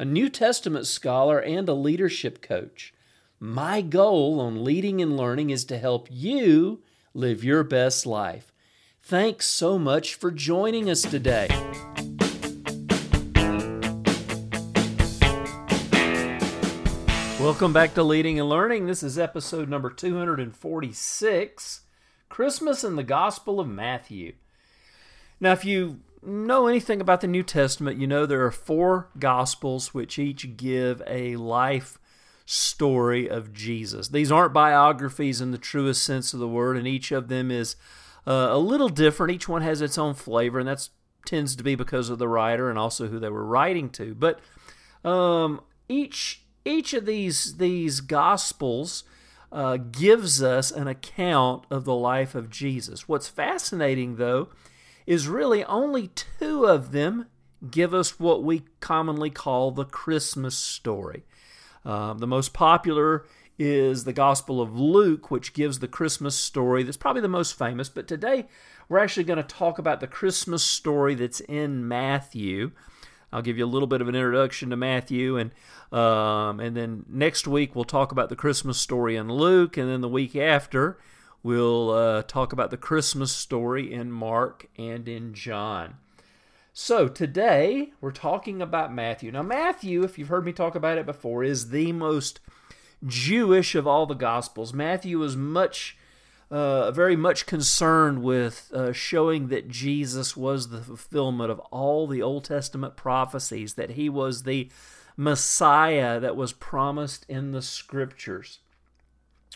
a 0.00 0.04
New 0.04 0.28
Testament 0.28 0.86
scholar, 0.86 1.40
and 1.40 1.68
a 1.68 1.74
leadership 1.74 2.40
coach. 2.40 2.94
My 3.40 3.80
goal 3.80 4.38
on 4.38 4.62
leading 4.62 5.02
and 5.02 5.16
learning 5.16 5.50
is 5.50 5.64
to 5.64 5.76
help 5.76 6.06
you 6.08 6.82
live 7.14 7.42
your 7.42 7.64
best 7.64 8.06
life. 8.06 8.52
Thanks 9.02 9.48
so 9.48 9.76
much 9.76 10.14
for 10.14 10.30
joining 10.30 10.88
us 10.88 11.02
today. 11.02 11.48
Welcome 17.40 17.72
back 17.72 17.94
to 17.94 18.04
Leading 18.04 18.38
and 18.38 18.48
Learning. 18.48 18.86
This 18.86 19.02
is 19.02 19.18
episode 19.18 19.68
number 19.68 19.90
246 19.90 21.80
Christmas 22.28 22.84
in 22.84 22.94
the 22.94 23.02
Gospel 23.02 23.58
of 23.58 23.66
Matthew. 23.66 24.34
Now, 25.40 25.50
if 25.52 25.64
you 25.64 26.02
know 26.22 26.66
anything 26.66 27.00
about 27.00 27.20
the 27.20 27.26
New 27.26 27.42
Testament, 27.42 27.98
you 27.98 28.06
know 28.06 28.26
there 28.26 28.44
are 28.44 28.50
four 28.50 29.08
Gospels 29.18 29.94
which 29.94 30.18
each 30.18 30.56
give 30.56 31.02
a 31.06 31.36
life 31.36 31.98
story 32.44 33.28
of 33.28 33.52
Jesus. 33.52 34.08
These 34.08 34.32
aren't 34.32 34.54
biographies 34.54 35.40
in 35.40 35.50
the 35.50 35.58
truest 35.58 36.02
sense 36.02 36.32
of 36.32 36.40
the 36.40 36.48
word, 36.48 36.76
and 36.76 36.86
each 36.86 37.12
of 37.12 37.28
them 37.28 37.50
is 37.50 37.76
uh, 38.26 38.48
a 38.50 38.58
little 38.58 38.88
different. 38.88 39.34
Each 39.34 39.48
one 39.48 39.62
has 39.62 39.80
its 39.80 39.98
own 39.98 40.14
flavor, 40.14 40.58
and 40.58 40.68
that 40.68 40.88
tends 41.26 41.54
to 41.56 41.62
be 41.62 41.74
because 41.74 42.08
of 42.08 42.18
the 42.18 42.28
writer 42.28 42.70
and 42.70 42.78
also 42.78 43.08
who 43.08 43.18
they 43.18 43.28
were 43.28 43.44
writing 43.44 43.90
to. 43.90 44.14
But 44.14 44.40
um, 45.04 45.60
each 45.88 46.42
each 46.64 46.94
of 46.94 47.06
these 47.06 47.56
these 47.58 48.00
gospels 48.00 49.04
uh, 49.52 49.76
gives 49.76 50.42
us 50.42 50.70
an 50.70 50.88
account 50.88 51.64
of 51.70 51.84
the 51.84 51.94
life 51.94 52.34
of 52.34 52.50
Jesus. 52.50 53.08
What's 53.08 53.28
fascinating, 53.28 54.16
though, 54.16 54.48
is 55.08 55.26
really 55.26 55.64
only 55.64 56.08
two 56.08 56.66
of 56.66 56.92
them 56.92 57.24
give 57.70 57.94
us 57.94 58.20
what 58.20 58.44
we 58.44 58.62
commonly 58.78 59.30
call 59.30 59.70
the 59.70 59.86
Christmas 59.86 60.54
story. 60.54 61.24
Uh, 61.82 62.12
the 62.12 62.26
most 62.26 62.52
popular 62.52 63.24
is 63.58 64.04
the 64.04 64.12
Gospel 64.12 64.60
of 64.60 64.78
Luke, 64.78 65.30
which 65.30 65.54
gives 65.54 65.78
the 65.78 65.88
Christmas 65.88 66.36
story 66.36 66.82
that's 66.82 66.98
probably 66.98 67.22
the 67.22 67.26
most 67.26 67.56
famous. 67.58 67.88
But 67.88 68.06
today 68.06 68.48
we're 68.86 68.98
actually 68.98 69.24
going 69.24 69.38
to 69.38 69.42
talk 69.42 69.78
about 69.78 70.00
the 70.00 70.06
Christmas 70.06 70.62
story 70.62 71.14
that's 71.14 71.40
in 71.40 71.88
Matthew. 71.88 72.72
I'll 73.32 73.40
give 73.40 73.56
you 73.56 73.64
a 73.64 73.66
little 73.66 73.88
bit 73.88 74.02
of 74.02 74.08
an 74.08 74.14
introduction 74.14 74.68
to 74.68 74.76
Matthew, 74.76 75.38
and 75.38 75.52
um, 75.90 76.60
and 76.60 76.76
then 76.76 77.06
next 77.08 77.48
week 77.48 77.74
we'll 77.74 77.84
talk 77.84 78.12
about 78.12 78.28
the 78.28 78.36
Christmas 78.36 78.78
story 78.78 79.16
in 79.16 79.32
Luke, 79.32 79.78
and 79.78 79.88
then 79.88 80.02
the 80.02 80.08
week 80.08 80.36
after 80.36 80.98
we'll 81.42 81.90
uh, 81.90 82.22
talk 82.22 82.52
about 82.52 82.70
the 82.70 82.76
Christmas 82.76 83.32
story 83.32 83.92
in 83.92 84.10
Mark 84.12 84.68
and 84.76 85.08
in 85.08 85.34
John. 85.34 85.96
So 86.72 87.08
today 87.08 87.92
we're 88.00 88.12
talking 88.12 88.62
about 88.62 88.94
Matthew. 88.94 89.32
Now 89.32 89.42
Matthew, 89.42 90.04
if 90.04 90.18
you've 90.18 90.28
heard 90.28 90.44
me 90.44 90.52
talk 90.52 90.74
about 90.74 90.98
it 90.98 91.06
before, 91.06 91.42
is 91.42 91.70
the 91.70 91.92
most 91.92 92.40
Jewish 93.06 93.74
of 93.74 93.86
all 93.86 94.06
the 94.06 94.14
Gospels. 94.14 94.72
Matthew 94.72 95.22
is 95.22 95.36
much 95.36 95.96
uh, 96.50 96.90
very 96.90 97.16
much 97.16 97.46
concerned 97.46 98.22
with 98.22 98.72
uh, 98.72 98.92
showing 98.92 99.48
that 99.48 99.68
Jesus 99.68 100.36
was 100.36 100.68
the 100.68 100.80
fulfillment 100.80 101.50
of 101.50 101.58
all 101.70 102.06
the 102.06 102.22
Old 102.22 102.44
Testament 102.44 102.96
prophecies, 102.96 103.74
that 103.74 103.90
he 103.90 104.08
was 104.08 104.42
the 104.42 104.70
Messiah 105.16 106.18
that 106.20 106.36
was 106.36 106.52
promised 106.52 107.26
in 107.28 107.50
the 107.50 107.60
scriptures. 107.60 108.60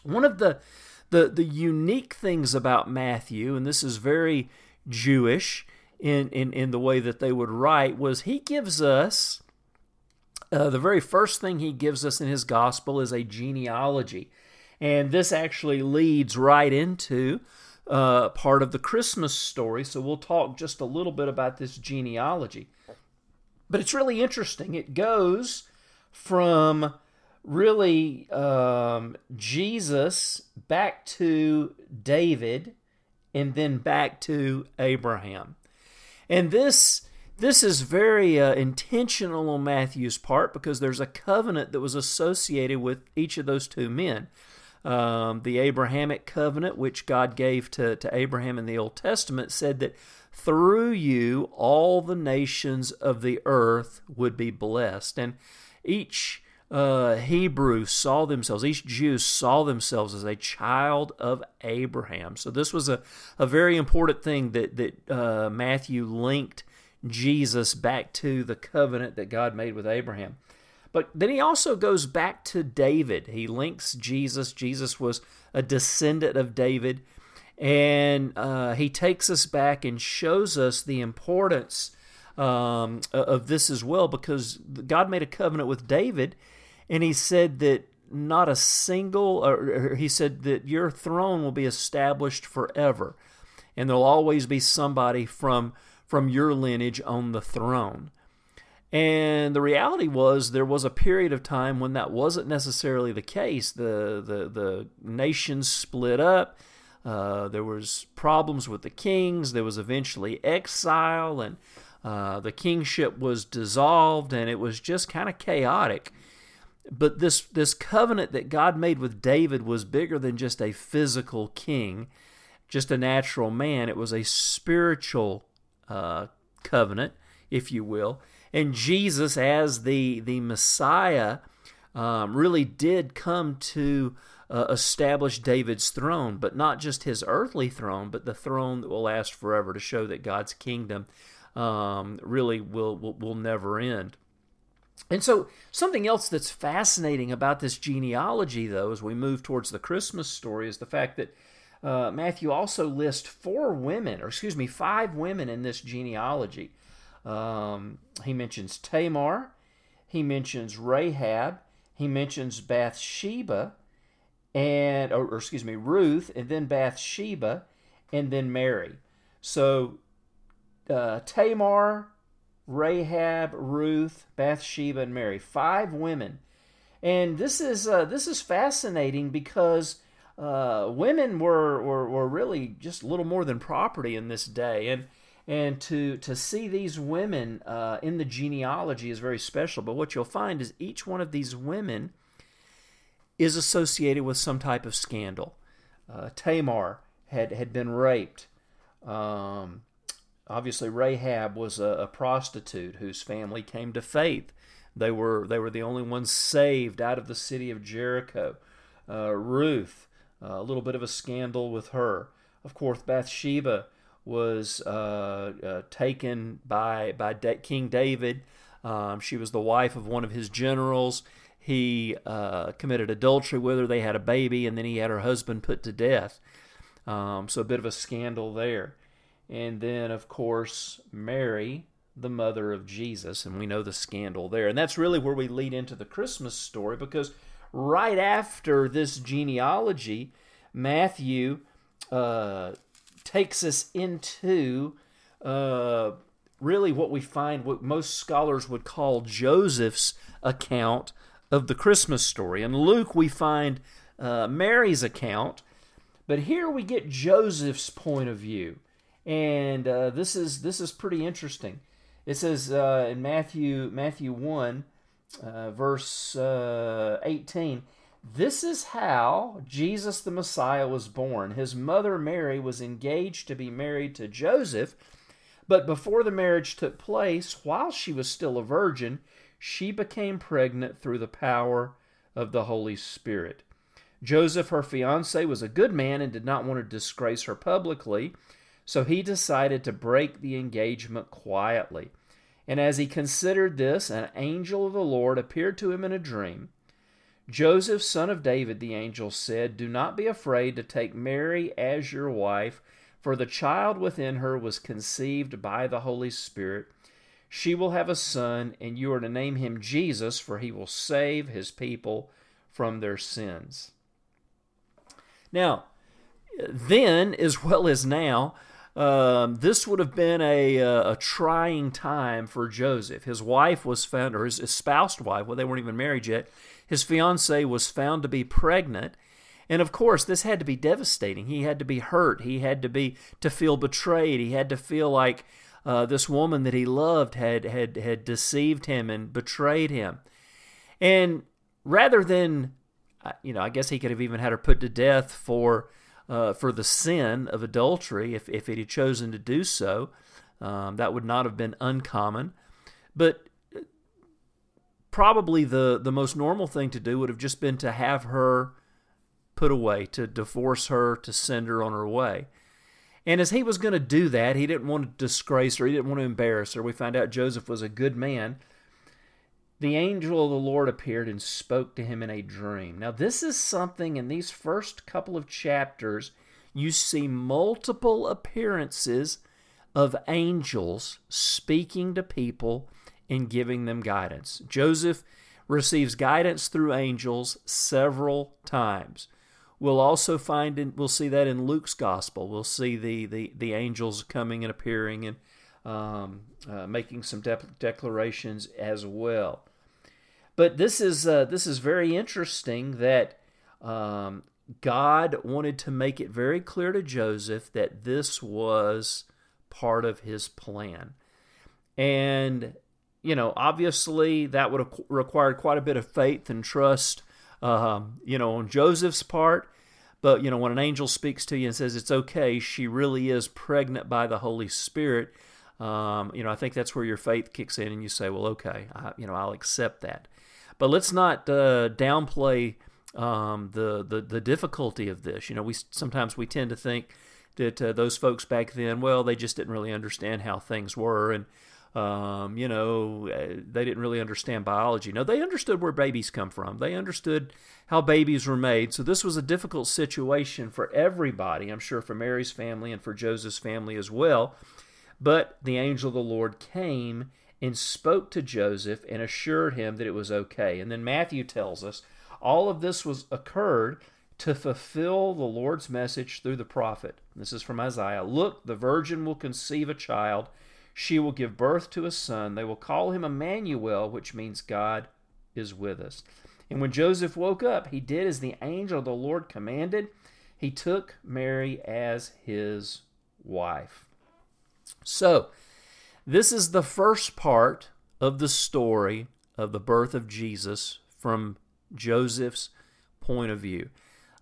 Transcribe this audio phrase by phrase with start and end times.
[0.02, 0.58] One of the,
[1.12, 4.48] the, the unique things about Matthew, and this is very
[4.88, 5.66] Jewish
[6.00, 9.42] in, in, in the way that they would write, was he gives us
[10.50, 14.30] uh, the very first thing he gives us in his gospel is a genealogy.
[14.80, 17.40] And this actually leads right into
[17.86, 19.84] uh, part of the Christmas story.
[19.84, 22.68] So we'll talk just a little bit about this genealogy.
[23.70, 24.74] But it's really interesting.
[24.74, 25.64] It goes
[26.10, 26.94] from
[27.44, 32.74] really um, Jesus back to David
[33.34, 35.56] and then back to Abraham.
[36.28, 37.02] And this
[37.38, 42.80] this is very uh, intentional on Matthew's part because there's a covenant that was associated
[42.80, 44.28] with each of those two men
[44.84, 49.80] um, the Abrahamic covenant, which God gave to, to Abraham in the Old Testament, said
[49.80, 49.94] that
[50.32, 55.18] through you all the nations of the earth would be blessed.
[55.18, 55.34] And
[55.84, 56.41] each
[56.72, 62.34] uh, Hebrew saw themselves, each Jew saw themselves as a child of Abraham.
[62.36, 63.02] So this was a,
[63.38, 66.64] a very important thing that, that uh, Matthew linked
[67.06, 70.38] Jesus back to the covenant that God made with Abraham.
[70.92, 73.26] But then he also goes back to David.
[73.26, 74.54] He links Jesus.
[74.54, 75.20] Jesus was
[75.52, 77.02] a descendant of David.
[77.58, 81.94] And uh, he takes us back and shows us the importance
[82.38, 84.56] um, of this as well because
[84.86, 86.34] God made a covenant with David
[86.88, 91.64] and he said that not a single, or he said that your throne will be
[91.64, 93.16] established forever
[93.76, 95.72] and there'll always be somebody from
[96.06, 98.10] from your lineage on the throne.
[98.92, 103.22] And the reality was there was a period of time when that wasn't necessarily the
[103.22, 103.72] case.
[103.72, 106.58] The the the nations split up.
[107.04, 109.52] Uh, there was problems with the kings.
[109.52, 111.56] There was eventually exile, and
[112.04, 116.12] uh, the kingship was dissolved, and it was just kind of chaotic.
[116.90, 121.48] But this this covenant that God made with David was bigger than just a physical
[121.48, 122.08] king,
[122.68, 123.88] just a natural man.
[123.88, 125.44] It was a spiritual
[125.88, 126.26] uh,
[126.64, 127.12] covenant,
[127.50, 128.20] if you will
[128.52, 131.38] and Jesus as the the Messiah
[131.94, 134.14] um, really did come to
[134.50, 139.02] uh, establish David's throne, but not just his earthly throne, but the throne that will
[139.02, 141.06] last forever to show that God's kingdom
[141.56, 144.16] um, really will, will will never end.
[145.10, 149.78] And so, something else that's fascinating about this genealogy, though, as we move towards the
[149.78, 151.34] Christmas story, is the fact that
[151.82, 156.70] uh, Matthew also lists four women, or excuse me, five women in this genealogy.
[157.26, 159.52] Um, he mentions Tamar,
[160.06, 161.58] he mentions Rahab,
[161.94, 163.74] he mentions Bathsheba
[164.54, 167.64] and or, or excuse me, Ruth, and then Bathsheba,
[168.12, 168.96] and then Mary.
[169.40, 169.98] So
[170.90, 172.08] uh, Tamar,
[172.66, 176.38] Rahab, Ruth, Bathsheba, and Mary, five women,
[177.02, 179.96] and this is uh, this is fascinating because
[180.38, 184.88] uh, women were, were were really just a little more than property in this day,
[184.88, 185.04] and
[185.46, 189.82] and to to see these women uh, in the genealogy is very special.
[189.82, 192.12] But what you'll find is each one of these women
[193.38, 195.56] is associated with some type of scandal.
[196.12, 198.46] Uh, Tamar had had been raped.
[199.04, 199.82] Um,
[200.48, 204.52] obviously, Rahab was a, a, prostitute whose family came to faith.
[204.94, 208.56] They were they were the only ones saved out of the city of Jericho.
[209.08, 210.06] Uh, Ruth,
[210.42, 212.28] uh, a little bit of a scandal with her.
[212.64, 213.86] Of course, Bathsheba
[214.24, 218.42] was uh, uh, taken by by King David.
[218.84, 221.22] Um, she was the wife of one of his generals.
[221.58, 223.86] He uh, committed adultery with her.
[223.86, 226.40] They had a baby, and then he had her husband put to death.
[227.06, 228.96] Um, so a bit of a scandal there.
[229.52, 231.84] And then, of course, Mary,
[232.16, 234.66] the mother of Jesus, and we know the scandal there.
[234.66, 237.32] And that's really where we lead into the Christmas story because
[237.70, 240.32] right after this genealogy,
[240.72, 241.60] Matthew
[242.10, 242.72] uh,
[243.24, 244.94] takes us into
[245.44, 246.12] uh,
[246.58, 251.12] really what we find what most scholars would call Joseph's account
[251.50, 252.62] of the Christmas story.
[252.62, 253.80] In Luke, we find
[254.18, 255.60] uh, Mary's account,
[256.26, 258.78] but here we get Joseph's point of view,
[259.26, 261.80] and uh, this is this is pretty interesting.
[262.26, 264.84] It says uh, in Matthew Matthew one,
[265.42, 267.82] uh, verse uh, eighteen.
[268.22, 271.52] This is how Jesus the Messiah was born.
[271.52, 274.94] His mother Mary was engaged to be married to Joseph,
[275.66, 279.18] but before the marriage took place, while she was still a virgin,
[279.58, 281.94] she became pregnant through the power
[282.36, 283.64] of the Holy Spirit.
[284.22, 288.34] Joseph, her fiance, was a good man and did not want to disgrace her publicly,
[288.84, 292.10] so he decided to break the engagement quietly.
[292.66, 296.18] And as he considered this, an angel of the Lord appeared to him in a
[296.18, 296.68] dream.
[297.50, 302.12] Joseph, son of David, the angel said, Do not be afraid to take Mary as
[302.12, 302.80] your wife,
[303.20, 306.86] for the child within her was conceived by the Holy Spirit.
[307.48, 310.86] She will have a son, and you are to name him Jesus, for he will
[310.86, 312.30] save his people
[312.70, 313.90] from their sins.
[315.52, 315.84] Now,
[316.68, 318.54] then, as well as now,
[318.94, 323.24] um, this would have been a, a, a, trying time for Joseph.
[323.24, 326.48] His wife was found, or his espoused wife, well, they weren't even married yet,
[326.86, 329.14] his fiancee was found to be pregnant.
[329.68, 331.46] And of course, this had to be devastating.
[331.46, 332.42] He had to be hurt.
[332.42, 334.40] He had to be to feel betrayed.
[334.40, 335.46] He had to feel like
[335.86, 340.18] uh, this woman that he loved had had had deceived him and betrayed him.
[341.00, 341.44] And
[341.84, 342.74] rather than,
[343.24, 345.88] uh, you know, I guess he could have even had her put to death for
[346.28, 350.10] uh, for the sin of adultery if if he had chosen to do so.
[350.60, 352.52] Um, that would not have been uncommon.
[353.16, 353.46] But
[355.10, 358.72] probably the, the most normal thing to do would have just been to have her
[359.54, 362.46] put away, to divorce her, to send her on her way.
[363.24, 365.92] And as he was going to do that, he didn't want to disgrace her, he
[365.92, 366.82] didn't want to embarrass her.
[366.82, 368.56] We find out Joseph was a good man.
[369.82, 372.98] The angel of the Lord appeared and spoke to him in a dream.
[372.98, 376.30] Now, this is something in these first couple of chapters,
[376.72, 379.38] you see multiple appearances
[379.92, 382.88] of angels speaking to people
[383.28, 384.62] and giving them guidance.
[384.68, 385.24] Joseph
[385.66, 389.26] receives guidance through angels several times.
[389.80, 392.48] We'll also find in, we'll see that in Luke's gospel.
[392.48, 395.36] We'll see the the, the angels coming and appearing and
[395.84, 399.64] um, uh, making some de- declarations as well.
[400.56, 403.38] But this is uh, this is very interesting that
[403.80, 404.44] um,
[404.80, 409.24] God wanted to make it very clear to Joseph that this was
[409.70, 411.14] part of His plan,
[411.96, 412.74] and
[413.22, 417.22] you know, obviously that would have required quite a bit of faith and trust,
[417.62, 419.68] um, you know, on Joseph's part.
[420.20, 423.30] But, you know, when an angel speaks to you and says it's okay, she really
[423.30, 425.32] is pregnant by the Holy Spirit,
[425.80, 428.46] um, you know, I think that's where your faith kicks in and you say, well,
[428.46, 430.28] okay, I, you know, I'll accept that.
[430.78, 432.74] But let's not uh, downplay
[433.14, 435.48] um, the, the, the difficulty of this.
[435.48, 437.14] You know, we sometimes we tend to think
[437.56, 441.32] that uh, those folks back then, well, they just didn't really understand how things were.
[441.32, 441.44] And,
[441.94, 445.12] um, you know, uh, they didn't really understand biology.
[445.12, 446.78] No, they understood where babies come from.
[446.78, 447.52] They understood
[447.88, 448.94] how babies were made.
[448.94, 451.68] So this was a difficult situation for everybody.
[451.68, 454.54] I'm sure for Mary's family and for Joseph's family as well.
[455.20, 457.30] But the angel of the Lord came
[457.62, 460.80] and spoke to Joseph and assured him that it was okay.
[460.80, 462.02] And then Matthew tells us
[462.40, 464.02] all of this was occurred
[464.38, 467.20] to fulfill the Lord's message through the prophet.
[467.36, 468.24] This is from Isaiah.
[468.24, 470.48] Look, the virgin will conceive a child.
[470.92, 472.56] She will give birth to a son.
[472.56, 475.06] They will call him Emmanuel, which means God
[475.54, 476.24] is with us.
[476.68, 480.08] And when Joseph woke up, he did as the angel of the Lord commanded.
[480.56, 483.02] He took Mary as his
[483.44, 484.04] wife.
[485.04, 485.48] So,
[486.26, 489.26] this is the first part of the story
[489.56, 491.56] of the birth of Jesus from
[491.94, 492.70] Joseph's
[493.20, 493.90] point of view.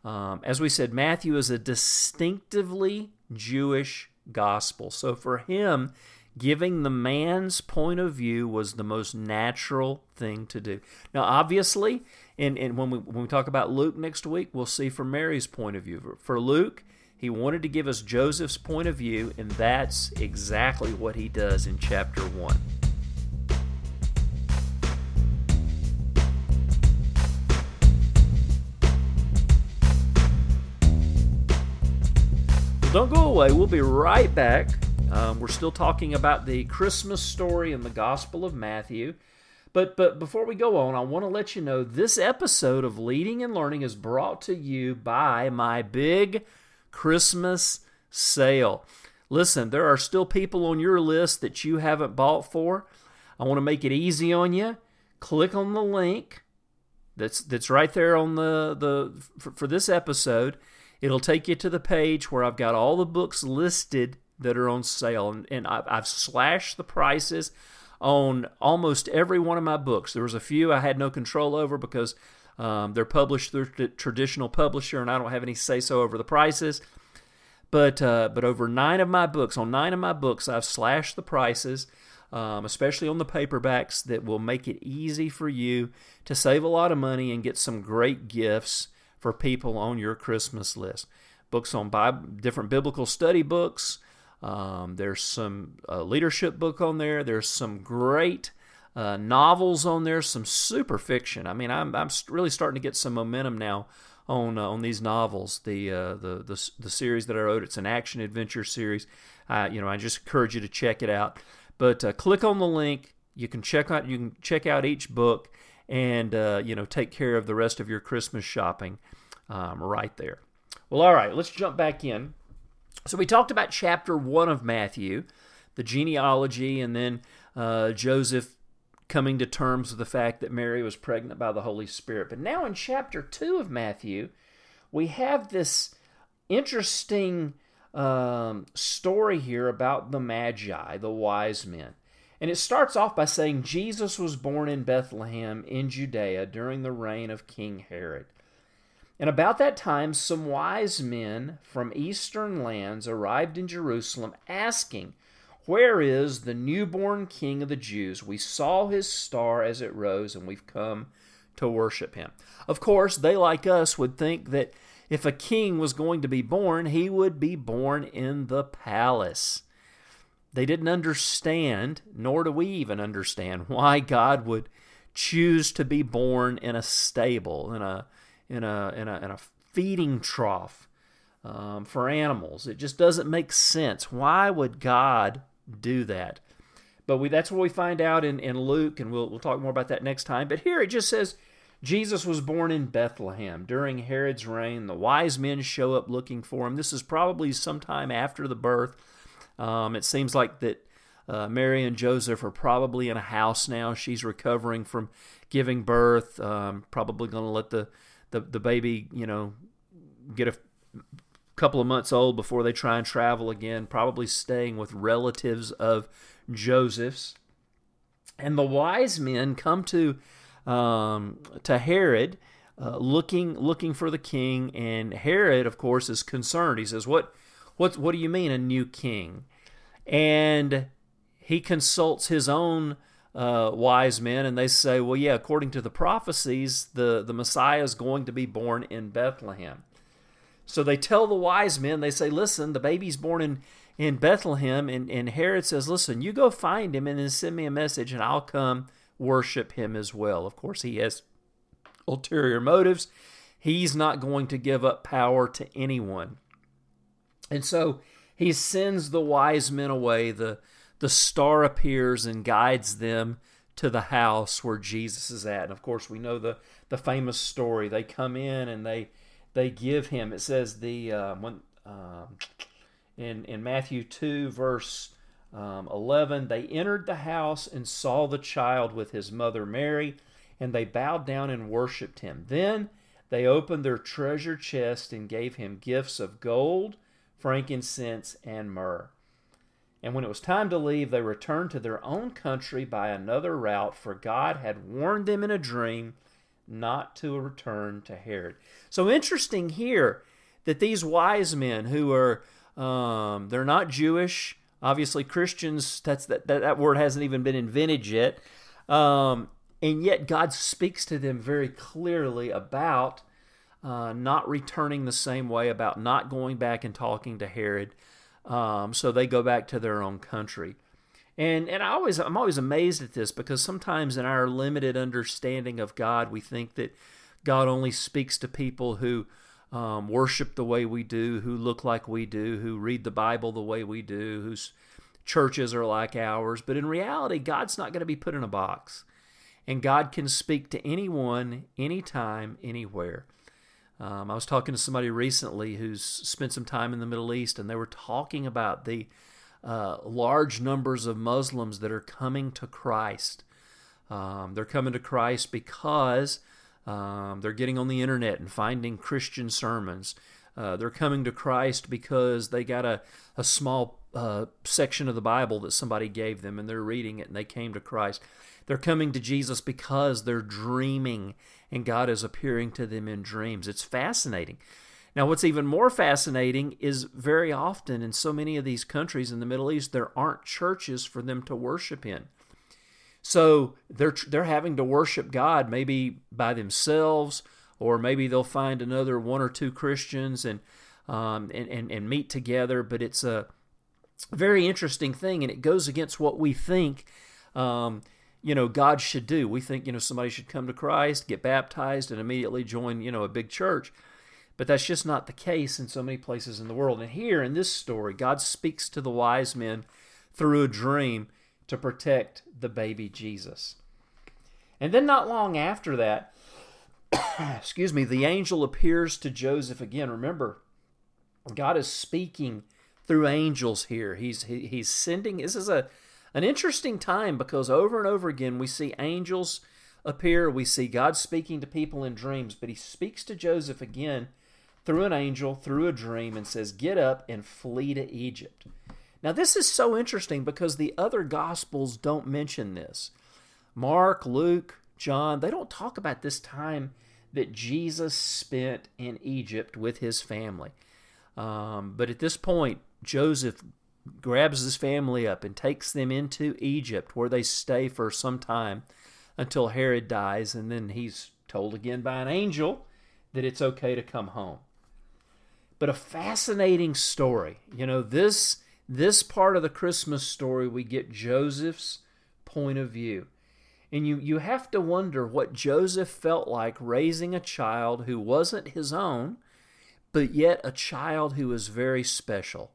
[0.05, 4.91] Um, as we said, Matthew is a distinctively Jewish gospel.
[4.91, 5.93] So for him,
[6.39, 10.81] giving the man's point of view was the most natural thing to do.
[11.13, 12.03] Now, obviously,
[12.39, 15.47] and, and when, we, when we talk about Luke next week, we'll see from Mary's
[15.47, 16.17] point of view.
[16.21, 16.85] For Luke,
[17.21, 21.67] he wanted to give us Joseph's point of view, and that's exactly what he does
[21.67, 22.57] in chapter 1.
[32.81, 33.53] Well, don't go away.
[33.53, 34.71] We'll be right back.
[35.13, 39.13] Um, we're still talking about the Christmas story in the Gospel of Matthew.
[39.75, 42.99] But but before we go on, I want to let you know this episode of
[42.99, 46.47] Leading and Learning is brought to you by my big
[46.91, 47.81] Christmas
[48.11, 48.85] sale.
[49.29, 52.87] Listen, there are still people on your list that you haven't bought for.
[53.39, 54.77] I want to make it easy on you.
[55.21, 56.43] Click on the link
[57.17, 60.57] that's that's right there on the the for, for this episode.
[61.01, 64.69] It'll take you to the page where I've got all the books listed that are
[64.69, 67.53] on sale, and, and I've, I've slashed the prices
[68.01, 70.13] on almost every one of my books.
[70.13, 72.15] There was a few I had no control over because
[72.61, 76.19] um, they're published through the traditional publisher, and I don't have any say so over
[76.19, 76.83] the prices.
[77.71, 81.17] But uh, but over nine of my books, on nine of my books, I've slashed
[81.17, 81.87] the prices,
[82.33, 85.89] um, especially on the paperbacks, that will make it easy for you
[86.27, 88.89] to save a lot of money and get some great gifts
[89.19, 91.07] for people on your Christmas list.
[91.51, 94.01] Books on Bible, different biblical study books.
[94.43, 97.25] Um, there's some uh, leadership book on there.
[97.25, 98.51] There's some great
[98.97, 101.47] uh, novels on there, some super fiction.
[101.47, 103.87] I mean, I'm I'm really starting to get some momentum now
[104.29, 105.61] on uh, on these novels.
[105.65, 109.07] The, uh, the the the series that I wrote, it's an action adventure series.
[109.71, 111.39] you know, I just encourage you to check it out.
[111.81, 113.15] But uh, click on the link.
[113.35, 115.49] You can check out you can check out each book
[115.89, 118.99] and uh, you know take care of the rest of your Christmas shopping
[119.49, 120.41] um, right there.
[120.91, 122.35] Well, all right, let's jump back in.
[123.07, 125.25] So we talked about chapter one of Matthew,
[125.75, 127.23] the genealogy, and then
[127.57, 128.57] uh, Joseph
[129.11, 132.31] coming to terms with the fact that Mary was pregnant by the Holy Spirit.
[132.31, 134.31] But now in chapter 2 of Matthew,
[134.91, 135.95] we have this
[136.49, 137.55] interesting
[137.93, 141.95] um, story here about the Magi, the wise men.
[142.41, 146.93] And it starts off by saying Jesus was born in Bethlehem in Judea during the
[146.93, 148.27] reign of King Herod.
[149.19, 155.13] And about that time, some wise men from eastern lands arrived in Jerusalem asking,
[155.67, 158.23] where is the newborn King of the Jews?
[158.23, 161.09] We saw his star as it rose, and we've come
[161.57, 162.33] to worship him.
[162.67, 164.73] Of course, they, like us, would think that
[165.09, 169.63] if a king was going to be born, he would be born in the palace.
[170.53, 174.69] They didn't understand, nor do we even understand, why God would
[175.15, 178.07] choose to be born in a stable, in a
[178.49, 179.39] in a in a, in a
[179.73, 180.89] feeding trough
[181.45, 182.67] um, for animals.
[182.67, 184.11] It just doesn't make sense.
[184.11, 185.43] Why would God
[185.81, 186.41] do that.
[187.07, 189.71] But we, that's what we find out in, in Luke, and we'll, we'll talk more
[189.71, 190.49] about that next time.
[190.49, 191.37] But here it just says
[191.83, 194.87] Jesus was born in Bethlehem during Herod's reign.
[194.87, 196.77] The wise men show up looking for him.
[196.77, 198.97] This is probably sometime after the birth.
[199.59, 200.87] Um, it seems like that
[201.29, 203.95] uh, Mary and Joseph are probably in a house now.
[203.95, 205.09] She's recovering from
[205.49, 206.39] giving birth.
[206.41, 207.89] Um, probably going to let the,
[208.31, 209.55] the the baby, you know,
[210.35, 210.55] get a
[211.61, 216.09] couple of months old before they try and travel again, probably staying with relatives of
[216.51, 217.35] Joseph's.
[218.39, 220.17] And the wise men come to
[220.67, 222.39] um, to Herod,
[222.81, 226.79] uh, looking looking for the king, and Herod, of course, is concerned.
[226.79, 227.35] He says, "What
[227.77, 229.45] what what do you mean a new king?"
[230.07, 230.87] And
[231.39, 232.97] he consults his own
[233.35, 237.83] uh, wise men, and they say, "Well, yeah, according to the prophecies, the the Messiah
[237.83, 239.83] is going to be born in Bethlehem."
[240.71, 243.61] So they tell the wise men, they say, listen, the baby's born in,
[243.99, 244.89] in Bethlehem.
[244.89, 248.13] And, and Herod says, listen, you go find him and then send me a message
[248.13, 250.47] and I'll come worship him as well.
[250.47, 251.23] Of course, he has
[252.07, 253.09] ulterior motives.
[253.59, 256.39] He's not going to give up power to anyone.
[257.51, 258.01] And so
[258.35, 260.59] he sends the wise men away, the,
[261.01, 263.39] the star appears and guides them
[263.77, 265.65] to the house where Jesus is at.
[265.65, 266.59] And of course, we know the
[266.91, 267.89] the famous story.
[267.89, 269.09] They come in and they
[269.55, 270.33] they give him.
[270.33, 272.37] It says the uh, when um,
[273.17, 275.11] in in Matthew two verse
[275.53, 280.17] um, eleven, they entered the house and saw the child with his mother Mary,
[280.59, 282.45] and they bowed down and worshipped him.
[282.49, 282.91] Then
[283.31, 286.97] they opened their treasure chest and gave him gifts of gold,
[287.37, 289.11] frankincense, and myrrh.
[290.03, 293.57] And when it was time to leave, they returned to their own country by another
[293.57, 296.15] route, for God had warned them in a dream
[296.71, 298.57] not to return to Herod.
[298.89, 300.23] So interesting here
[300.65, 302.43] that these wise men who are
[302.77, 306.01] um, they're not Jewish, obviously Christians.
[306.01, 308.39] That's that, that that word hasn't even been invented yet,
[308.89, 309.49] um,
[309.83, 313.23] and yet God speaks to them very clearly about
[313.83, 317.95] uh, not returning the same way, about not going back and talking to Herod.
[318.45, 320.77] Um, so they go back to their own country.
[321.41, 325.81] And and I always I'm always amazed at this because sometimes in our limited understanding
[325.81, 326.95] of God, we think that
[327.45, 329.27] God only speaks to people who
[329.73, 333.53] um, worship the way we do, who look like we do, who read the Bible
[333.53, 334.73] the way we do, whose
[335.25, 336.61] churches are like ours.
[336.61, 339.05] But in reality, God's not going to be put in a box.
[339.67, 343.25] And God can speak to anyone, anytime, anywhere.
[343.99, 347.59] Um, I was talking to somebody recently who's spent some time in the Middle East,
[347.59, 349.07] and they were talking about the
[349.63, 353.45] uh, large numbers of Muslims that are coming to Christ.
[354.09, 356.41] Um, they're coming to Christ because
[356.87, 360.15] um, they're getting on the internet and finding Christian sermons.
[360.57, 363.03] Uh, they're coming to Christ because they got a,
[363.37, 367.29] a small uh, section of the Bible that somebody gave them and they're reading it
[367.29, 368.21] and they came to Christ.
[368.67, 371.35] They're coming to Jesus because they're dreaming
[371.71, 373.69] and God is appearing to them in dreams.
[373.69, 374.59] It's fascinating.
[375.17, 379.41] Now, what's even more fascinating is very often in so many of these countries in
[379.41, 382.29] the Middle East, there aren't churches for them to worship in.
[383.23, 387.43] So they're they're having to worship God maybe by themselves,
[387.79, 390.61] or maybe they'll find another one or two Christians and
[391.09, 392.83] um, and, and and meet together.
[392.83, 393.47] But it's a
[394.33, 397.05] very interesting thing, and it goes against what we think.
[397.55, 398.03] Um,
[398.43, 399.49] you know God should do.
[399.49, 403.13] We think you know somebody should come to Christ, get baptized, and immediately join you
[403.13, 403.93] know a big church.
[404.61, 407.01] But that's just not the case in so many places in the world.
[407.01, 409.87] And here in this story, God speaks to the wise men
[410.35, 411.29] through a dream
[411.67, 413.77] to protect the baby Jesus.
[414.79, 416.35] And then not long after that,
[417.57, 420.11] excuse me, the angel appears to Joseph again.
[420.11, 420.61] Remember,
[421.55, 422.65] God is speaking
[423.07, 424.17] through angels here.
[424.17, 425.89] He's he, he's sending this is a
[426.35, 429.63] an interesting time because over and over again we see angels
[430.05, 434.29] appear, we see God speaking to people in dreams, but he speaks to Joseph again
[434.85, 438.65] through an angel, through a dream, and says, Get up and flee to Egypt.
[439.23, 443.11] Now, this is so interesting because the other Gospels don't mention this.
[443.75, 446.93] Mark, Luke, John, they don't talk about this time
[447.33, 450.71] that Jesus spent in Egypt with his family.
[451.37, 453.63] Um, but at this point, Joseph
[454.21, 458.83] grabs his family up and takes them into Egypt, where they stay for some time
[459.39, 462.87] until Herod dies, and then he's told again by an angel
[463.33, 464.59] that it's okay to come home.
[465.81, 467.59] But a fascinating story.
[467.75, 472.01] You know, this this part of the Christmas story we get Joseph's
[472.45, 473.27] point of view.
[473.93, 478.69] And you, you have to wonder what Joseph felt like raising a child who wasn't
[478.69, 479.39] his own,
[480.13, 482.71] but yet a child who was very special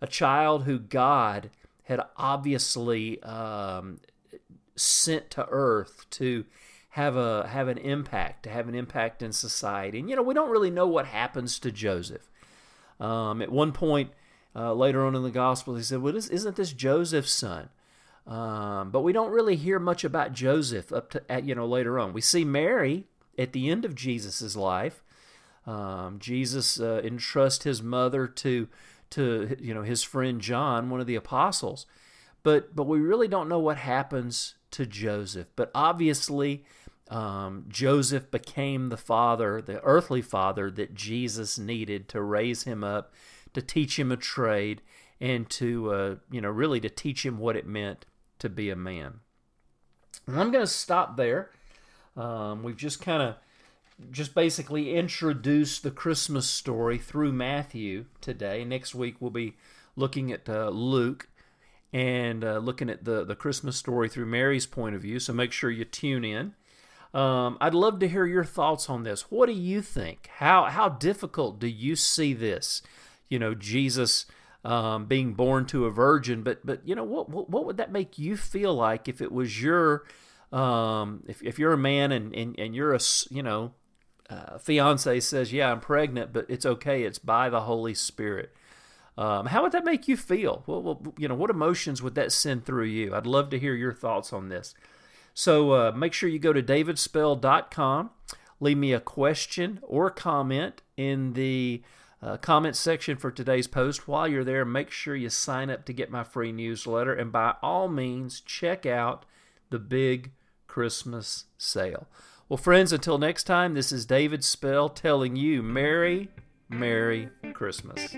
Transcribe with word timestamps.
a 0.00 0.06
child 0.06 0.64
who 0.64 0.78
God 0.78 1.50
had 1.84 2.00
obviously 2.16 3.22
um, 3.22 4.00
sent 4.74 5.30
to 5.30 5.46
earth 5.48 6.06
to 6.10 6.44
have 6.90 7.16
a 7.16 7.46
have 7.48 7.68
an 7.68 7.78
impact, 7.78 8.42
to 8.44 8.50
have 8.50 8.68
an 8.68 8.74
impact 8.74 9.22
in 9.22 9.32
society. 9.32 9.98
And 9.98 10.08
you 10.08 10.16
know, 10.16 10.22
we 10.22 10.34
don't 10.34 10.50
really 10.50 10.70
know 10.70 10.86
what 10.86 11.06
happens 11.06 11.58
to 11.60 11.70
Joseph. 11.70 12.28
Um, 12.98 13.42
at 13.42 13.52
one 13.52 13.72
point 13.72 14.10
uh, 14.54 14.72
later 14.72 15.04
on 15.04 15.14
in 15.14 15.22
the 15.22 15.30
gospel, 15.30 15.76
he 15.76 15.82
said, 15.82 16.00
"Well, 16.00 16.16
isn't 16.16 16.56
this 16.56 16.72
Joseph's 16.72 17.32
son?" 17.32 17.68
Um, 18.26 18.90
but 18.90 19.02
we 19.02 19.12
don't 19.12 19.30
really 19.30 19.56
hear 19.56 19.78
much 19.78 20.02
about 20.02 20.32
Joseph 20.32 20.92
up 20.92 21.10
to 21.10 21.22
at, 21.30 21.44
you 21.44 21.54
know 21.54 21.66
later 21.66 21.98
on. 21.98 22.12
We 22.12 22.20
see 22.20 22.44
Mary 22.44 23.04
at 23.38 23.52
the 23.52 23.70
end 23.70 23.84
of 23.84 23.94
Jesus's 23.94 24.56
life. 24.56 25.02
Um, 25.66 26.18
Jesus 26.18 26.80
uh, 26.80 27.00
entrusts 27.04 27.64
his 27.64 27.82
mother 27.82 28.26
to 28.26 28.68
to 29.10 29.56
you 29.60 29.74
know 29.74 29.82
his 29.82 30.02
friend 30.02 30.40
John, 30.40 30.90
one 30.90 31.00
of 31.00 31.06
the 31.06 31.14
apostles. 31.14 31.86
But 32.42 32.74
but 32.74 32.84
we 32.84 32.98
really 32.98 33.28
don't 33.28 33.48
know 33.48 33.58
what 33.58 33.76
happens 33.76 34.54
to 34.72 34.86
Joseph. 34.86 35.48
But 35.54 35.70
obviously, 35.74 36.64
um, 37.08 37.66
Joseph 37.68 38.30
became 38.30 38.88
the 38.88 38.96
father, 38.96 39.62
the 39.62 39.80
earthly 39.82 40.22
father 40.22 40.70
that 40.72 40.94
Jesus 40.94 41.58
needed 41.58 42.08
to 42.08 42.20
raise 42.20 42.64
him 42.64 42.82
up, 42.82 43.12
to 43.54 43.62
teach 43.62 43.98
him 43.98 44.10
a 44.10 44.16
trade, 44.16 44.82
and 45.20 45.48
to 45.50 45.92
uh, 45.92 46.14
you 46.30 46.40
know 46.40 46.50
really 46.50 46.80
to 46.80 46.88
teach 46.88 47.24
him 47.24 47.38
what 47.38 47.56
it 47.56 47.66
meant 47.66 48.06
to 48.38 48.48
be 48.48 48.70
a 48.70 48.76
man. 48.76 49.20
And 50.26 50.40
I'm 50.40 50.50
going 50.50 50.64
to 50.64 50.70
stop 50.70 51.16
there. 51.16 51.50
Um, 52.16 52.62
we've 52.62 52.76
just 52.76 53.00
kind 53.00 53.22
of 53.22 53.36
just 54.10 54.34
basically 54.34 54.94
introduced 54.94 55.82
the 55.82 55.90
Christmas 55.90 56.48
story 56.48 56.98
through 56.98 57.32
Matthew 57.32 58.06
today. 58.20 58.64
Next 58.64 58.94
week 58.94 59.16
we'll 59.20 59.30
be 59.30 59.54
looking 59.94 60.32
at 60.32 60.48
uh, 60.48 60.68
Luke 60.68 61.28
and 61.92 62.44
uh, 62.44 62.58
looking 62.58 62.90
at 62.90 63.04
the, 63.04 63.24
the 63.24 63.36
Christmas 63.36 63.76
story 63.76 64.08
through 64.08 64.26
Mary's 64.26 64.66
point 64.66 64.94
of 64.94 65.02
view. 65.02 65.18
So 65.18 65.32
make 65.32 65.52
sure 65.52 65.70
you 65.70 65.84
tune 65.84 66.24
in. 66.24 66.54
Um, 67.16 67.56
I'd 67.62 67.72
love 67.72 67.98
to 68.00 68.08
hear 68.08 68.26
your 68.26 68.44
thoughts 68.44 68.90
on 68.90 69.04
this. 69.04 69.30
What 69.30 69.46
do 69.46 69.52
you 69.52 69.80
think? 69.80 70.28
How 70.36 70.64
how 70.64 70.90
difficult 70.90 71.58
do 71.58 71.66
you 71.66 71.96
see 71.96 72.34
this? 72.34 72.82
You 73.30 73.38
know, 73.38 73.54
Jesus 73.54 74.26
um, 74.66 75.06
being 75.06 75.32
born 75.32 75.64
to 75.66 75.86
a 75.86 75.90
virgin, 75.90 76.42
but 76.42 76.64
but 76.66 76.86
you 76.86 76.94
know 76.94 77.04
what, 77.04 77.30
what 77.30 77.48
what 77.48 77.64
would 77.64 77.78
that 77.78 77.90
make 77.90 78.18
you 78.18 78.36
feel 78.36 78.74
like 78.74 79.08
if 79.08 79.22
it 79.22 79.32
was 79.32 79.62
your 79.62 80.04
um, 80.52 81.22
if 81.26 81.42
if 81.42 81.58
you're 81.58 81.72
a 81.72 81.78
man 81.78 82.12
and 82.12 82.34
and, 82.34 82.54
and 82.58 82.74
you're 82.74 82.92
a 82.92 83.00
you 83.30 83.42
know 83.42 83.72
uh, 84.28 84.58
fiance 84.58 85.18
says 85.20 85.54
yeah 85.54 85.72
I'm 85.72 85.80
pregnant, 85.80 86.34
but 86.34 86.44
it's 86.50 86.66
okay, 86.66 87.04
it's 87.04 87.18
by 87.18 87.48
the 87.48 87.62
Holy 87.62 87.94
Spirit. 87.94 88.52
Um, 89.16 89.46
how 89.46 89.62
would 89.62 89.72
that 89.72 89.86
make 89.86 90.06
you 90.06 90.18
feel? 90.18 90.64
Well, 90.66 90.82
well, 90.82 91.14
you 91.16 91.28
know, 91.28 91.34
what 91.34 91.48
emotions 91.48 92.02
would 92.02 92.14
that 92.16 92.30
send 92.30 92.66
through 92.66 92.84
you? 92.84 93.14
I'd 93.14 93.24
love 93.26 93.48
to 93.48 93.58
hear 93.58 93.74
your 93.74 93.94
thoughts 93.94 94.34
on 94.34 94.50
this. 94.50 94.74
So 95.38 95.72
uh, 95.72 95.92
make 95.94 96.14
sure 96.14 96.30
you 96.30 96.38
go 96.38 96.54
to 96.54 96.62
davidspell.com, 96.62 98.10
leave 98.58 98.78
me 98.78 98.94
a 98.94 99.00
question 99.00 99.80
or 99.82 100.08
comment 100.08 100.80
in 100.96 101.34
the 101.34 101.82
uh, 102.22 102.38
comment 102.38 102.74
section 102.74 103.18
for 103.18 103.30
today's 103.30 103.66
post. 103.66 104.08
While 104.08 104.28
you're 104.28 104.44
there, 104.44 104.64
make 104.64 104.90
sure 104.90 105.14
you 105.14 105.28
sign 105.28 105.68
up 105.68 105.84
to 105.84 105.92
get 105.92 106.10
my 106.10 106.24
free 106.24 106.52
newsletter. 106.52 107.12
And 107.12 107.30
by 107.30 107.56
all 107.60 107.86
means, 107.86 108.40
check 108.40 108.86
out 108.86 109.26
the 109.68 109.78
big 109.78 110.32
Christmas 110.68 111.44
sale. 111.58 112.08
Well, 112.48 112.56
friends, 112.56 112.90
until 112.90 113.18
next 113.18 113.44
time, 113.44 113.74
this 113.74 113.92
is 113.92 114.06
David 114.06 114.42
Spell 114.42 114.88
telling 114.88 115.36
you 115.36 115.62
Merry, 115.62 116.30
Merry 116.70 117.28
Christmas. 117.52 118.16